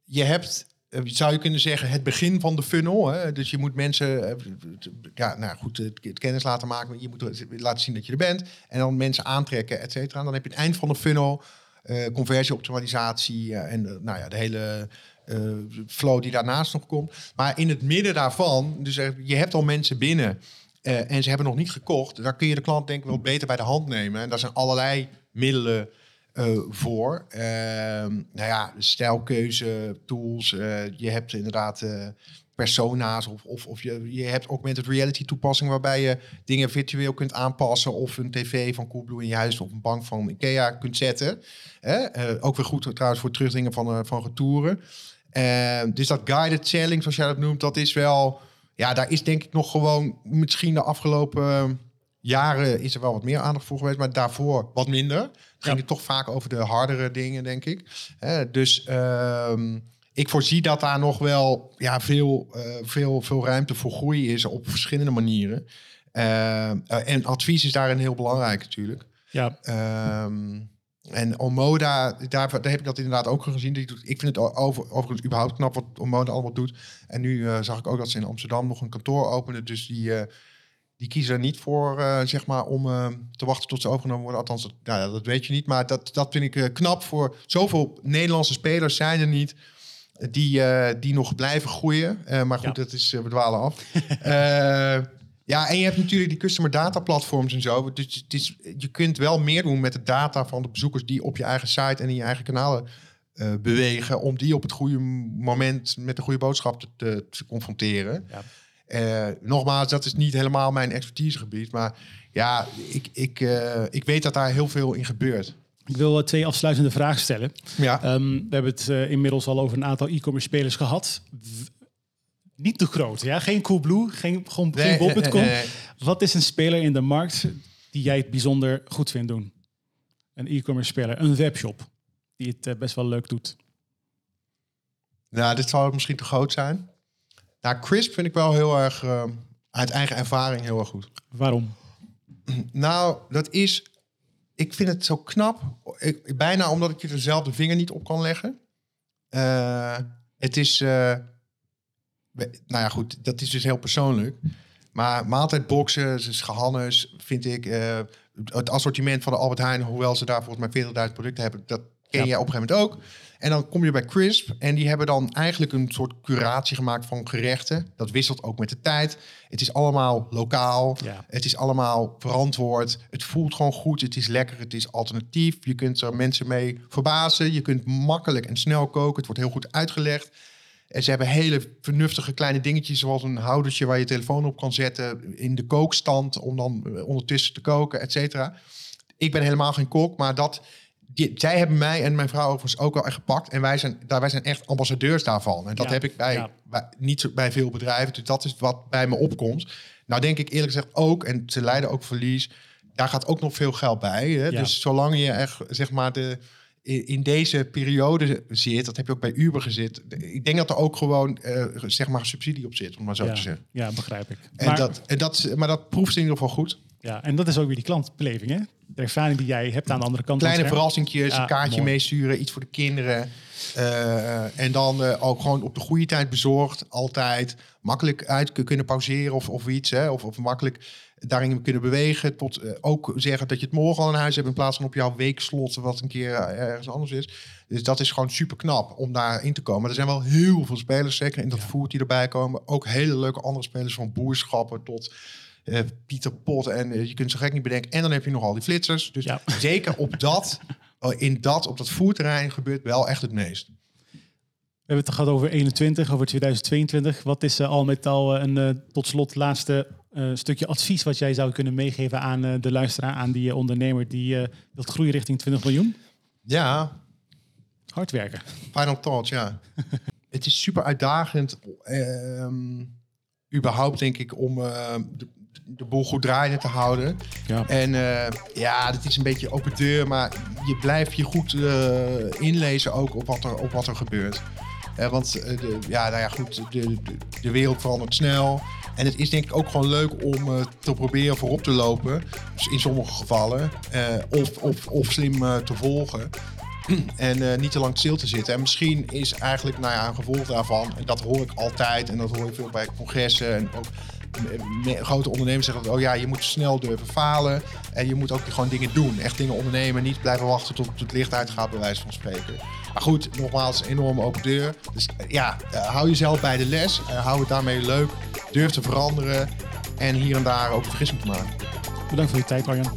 [0.08, 0.66] je hebt
[1.04, 3.08] zou je kunnen zeggen, het begin van de funnel.
[3.08, 3.32] Hè?
[3.32, 4.38] Dus je moet mensen,
[5.16, 7.02] ja, nou goed, het kennis laten maken.
[7.02, 8.44] Je moet laten zien dat je er bent.
[8.70, 10.24] En dan mensen aantrekken, et cetera.
[10.24, 11.44] Dan heb je het eind van de funnel,
[11.86, 14.90] uh, conversieoptimalisatie en nou ja, de hele
[15.88, 17.12] flow die daarnaast nog komt.
[17.36, 20.40] Maar in het midden daarvan, dus je hebt al mensen binnen
[20.82, 22.24] en ze hebben nog niet gekocht.
[22.24, 24.22] Daar kun je de klant denk ik wel beter bij de hand nemen.
[24.22, 25.90] En daar zijn allerlei middelen
[26.38, 27.26] uh, voor.
[27.36, 30.52] Uh, nou ja, stijlkeuze, tools.
[30.52, 31.86] Uh, je hebt inderdaad
[32.56, 37.34] persona's of, of, of je, je hebt augmented reality toepassing waarbij je dingen virtueel kunt
[37.34, 40.98] aanpassen of een tv van Coolblue in je huis of een bank van Ikea kunt
[40.98, 41.42] zetten.
[42.40, 44.80] ook weer goed trouwens voor terugdringen van, van retouren.
[45.38, 48.40] Eh, dus dat guided selling, zoals jij dat noemt, dat is wel...
[48.76, 50.18] Ja, daar is denk ik nog gewoon...
[50.24, 51.80] Misschien de afgelopen
[52.28, 53.98] jaren is er wel wat meer aandacht voor geweest.
[53.98, 55.22] Maar daarvoor wat minder.
[55.22, 57.90] Het ging het toch vaak over de hardere dingen, denk ik.
[58.52, 58.84] dus...
[58.84, 59.80] ehm,
[60.18, 64.46] ik voorzie dat daar nog wel ja, veel, eh, veel, veel ruimte voor groei is
[64.46, 65.68] op verschillende manieren.
[66.14, 66.70] Uh,
[67.10, 69.04] en advies is daarin heel belangrijk natuurlijk.
[69.30, 69.58] Ja.
[69.62, 70.60] Ehm,
[71.12, 73.76] en Omoda, daar, daar heb ik dat inderdaad ook gezien.
[74.04, 76.74] Ik vind het over, overigens überhaupt knap wat Omoda allemaal doet.
[77.08, 79.66] En nu uh, zag ik ook dat ze in Amsterdam nog een kantoor openen.
[79.66, 80.22] Dus die, uh,
[80.98, 82.84] die kiezen er niet voor, uh, zeg maar, om
[83.36, 84.40] te wachten tot ze overgenomen worden.
[84.40, 85.66] Althans, dat, nou, dat weet je niet.
[85.66, 89.56] Maar dat, dat vind ik knap voor zoveel Nederlandse spelers zijn er niet
[90.30, 90.62] die,
[91.00, 92.20] die nog blijven groeien.
[92.46, 92.84] Maar goed, ja.
[92.84, 93.84] dat is, we dwalen af.
[95.54, 97.94] ja, en je hebt natuurlijk die customer data platforms en zo.
[97.94, 101.24] Dus het is, je kunt wel meer doen met de data van de bezoekers die
[101.24, 102.88] op je eigen site en in je eigen kanalen
[103.62, 104.22] bewegen.
[104.22, 105.00] Om die op het goede
[105.38, 108.28] moment met de goede boodschap te, te, te confronteren.
[108.30, 108.44] Ja.
[109.42, 111.72] Nogmaals, dat is niet helemaal mijn expertisegebied.
[111.72, 111.98] Maar
[112.32, 113.40] ja, ik, ik,
[113.90, 115.56] ik weet dat daar heel veel in gebeurt.
[115.86, 117.52] Ik wil twee afsluitende vragen stellen.
[117.78, 118.14] Ja.
[118.14, 121.22] Um, we hebben het uh, inmiddels al over een aantal e-commerce spelers gehad.
[121.32, 121.46] W
[122.58, 123.40] niet te groot, ja?
[123.40, 125.32] Geen Coolblue, geen, gewoon, nee, geen.
[125.32, 125.66] Nee, nee,
[125.98, 127.46] Wat is een speler in de markt
[127.92, 129.54] die jij het bijzonder goed vindt doen?
[130.34, 131.90] Een e-commerce speler, een webshop
[132.36, 133.56] die het best wel leuk doet.
[135.30, 136.90] Nou, dit zou misschien te groot zijn.
[137.62, 139.24] Nou, Crisp vind ik wel heel erg uh,
[139.72, 141.10] uit eigen ervaring heel erg goed.
[141.30, 141.74] Waarom?
[142.72, 143.84] Nou, dat is
[144.58, 145.62] ik vind het zo knap.
[145.98, 148.60] Ik, bijna omdat ik je dezelfde vinger niet op kan leggen.
[149.30, 149.98] Uh,
[150.38, 150.82] het is.
[150.82, 151.16] Uh,
[152.32, 154.38] nou ja, goed, dat is dus heel persoonlijk.
[154.92, 157.66] Maar maaltijdboxen, dus gehannes, vind ik.
[157.66, 158.00] Uh,
[158.46, 161.82] het assortiment van de Albert Heijn, hoewel ze daar volgens mij 40.000 producten hebben, dat
[162.10, 162.28] ken ja.
[162.28, 163.04] jij op een gegeven moment ook.
[163.40, 167.06] En dan kom je bij Crisp en die hebben dan eigenlijk een soort curatie gemaakt
[167.06, 167.88] van gerechten.
[167.96, 169.18] Dat wisselt ook met de tijd.
[169.50, 170.98] Het is allemaal lokaal.
[171.04, 171.26] Ja.
[171.28, 173.00] Het is allemaal verantwoord.
[173.10, 174.02] Het voelt gewoon goed.
[174.02, 174.60] Het is lekker.
[174.60, 175.58] Het is alternatief.
[175.60, 177.54] Je kunt er mensen mee verbazen.
[177.54, 179.16] Je kunt makkelijk en snel koken.
[179.16, 180.30] Het wordt heel goed uitgelegd.
[180.88, 184.74] En ze hebben hele vernuftige kleine dingetjes, zoals een houdertje waar je telefoon op kan
[184.74, 188.54] zetten in de kookstand om dan ondertussen te koken, et cetera.
[189.18, 190.62] Ik ben helemaal geen kok, maar dat
[191.14, 193.50] die, zij hebben mij en mijn vrouw overigens ook wel echt gepakt.
[193.50, 195.70] En wij zijn, daar, wij zijn echt ambassadeurs daarvan.
[195.70, 196.50] En dat Ja, heb ik bij, ja.
[196.64, 198.14] bij- niet zo bij veel bedrijven.
[198.14, 199.68] Dus dat is wat bij me opkomt.
[200.06, 202.50] Nou denk ik eerlijk gezegd ook, en ze leiden ook verlies.
[202.94, 204.30] Daar gaat ook nog veel geld bij.
[204.32, 204.48] Hè?
[204.48, 204.60] Ja.
[204.62, 206.38] Dus zolang je echt, zeg maar, de,
[207.06, 210.02] in deze periode zit, dat heb je ook bij Uber gezet.
[210.18, 213.26] Ik denk dat er ook gewoon, eh, zeg maar, subsidie op zit, om maar zo
[213.26, 213.66] ja, te zeggen.
[213.72, 214.38] ja, begrijp ik.
[214.56, 216.80] En maar, dat, en dat, maar dat proeft in ieder geval goed.
[217.00, 218.60] ja, en dat is ook weer die klantbeleving, hè?
[218.88, 220.42] De ervaring die jij hebt aan de andere kant.
[220.42, 223.30] Kleine verrassingjes, Ja, een kaartje meesturen, iets voor de kinderen.
[223.76, 227.56] Eh, en dan eh, ook gewoon op de goede tijd bezorgd, altijd.
[227.82, 229.90] Makkelijk uit kunnen pauzeren of, of iets.
[229.90, 230.86] Hè, of, of makkelijk
[231.20, 232.36] daarin kunnen bewegen.
[232.36, 234.86] Tot eh, ook zeggen dat je het morgen al in huis hebt in plaats van
[234.86, 237.30] op jouw weekslot, wat een keer ergens anders is.
[237.68, 239.90] Dus dat is gewoon super knap om daarin te komen.
[239.90, 242.68] Er zijn wel heel veel spelers, zeker in dat voert die erbij komen.
[242.68, 245.14] Ook hele leuke andere spelers van boerschappen tot
[245.68, 246.68] eh, Pieter Pot.
[246.68, 247.92] En eh, je kunt zo gek niet bedenken.
[247.92, 249.12] En dan heb je nog al die flitsers.
[249.12, 249.42] Dus Ja.
[249.60, 250.60] zeker op dat,
[251.00, 253.68] eh, in dat, op dat voerterrein gebeurt wel echt het meest.
[254.12, 257.24] We hebben het gehad over 21, over 2022.
[257.24, 259.88] Wat is al met al een tot slot laatste
[260.34, 264.48] stukje advies wat jij zou kunnen meegeven aan de luisteraar, aan die ondernemer die eh
[264.72, 265.96] wil groeien richting 20 miljoen?
[266.42, 267.00] Ja,
[267.88, 268.42] Hard werken.
[268.72, 269.60] final thoughts, ja.
[270.30, 271.60] het is super uitdagend.
[271.84, 272.84] ehm,
[273.56, 275.28] überhaupt denk ik om de,
[275.66, 277.20] de boel goed draaiende te houden.
[277.46, 277.68] Ja.
[277.68, 280.32] En eh, ja, dat is een beetje open deur, maar
[280.66, 284.42] je blijft je goed eh, inlezen ook op wat er, op wat er gebeurt.
[284.96, 288.62] Eh, want de, ja, nou ja, goed, de, de, de wereld verandert snel.
[288.96, 292.24] En het is denk ik ook gewoon leuk om te proberen voorop te lopen.
[292.56, 293.72] Dus in sommige gevallen.
[294.30, 296.30] of, of, of slim te volgen.
[297.16, 298.54] En niet te lang stil te zitten.
[298.54, 302.18] En misschien is eigenlijk nou ja, een gevolg daarvan, en dat hoor ik altijd en
[302.18, 303.86] dat hoor ik veel bij congressen en ook
[305.02, 307.62] grote ondernemers zeggen dat, oh ja, je moet snel durven falen
[307.94, 309.20] en je moet ook gewoon dingen doen.
[309.20, 312.56] Echt dingen ondernemen, niet blijven wachten tot het licht uitgaat, bij wijze van spreken.
[312.94, 314.76] Maar goed, nogmaals, een enorme open deur.
[314.94, 318.10] Dus eh, ja, eh, hou jezelf bij de les, hou het daarmee leuk,
[318.52, 319.50] durf te veranderen
[319.98, 321.56] en hier en daar ook een vergissing te maken.
[322.10, 322.92] Bedankt voor je tijd, Arjan.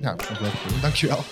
[0.00, 0.80] Nou, dat was leuk.
[0.80, 1.24] Dankjewel.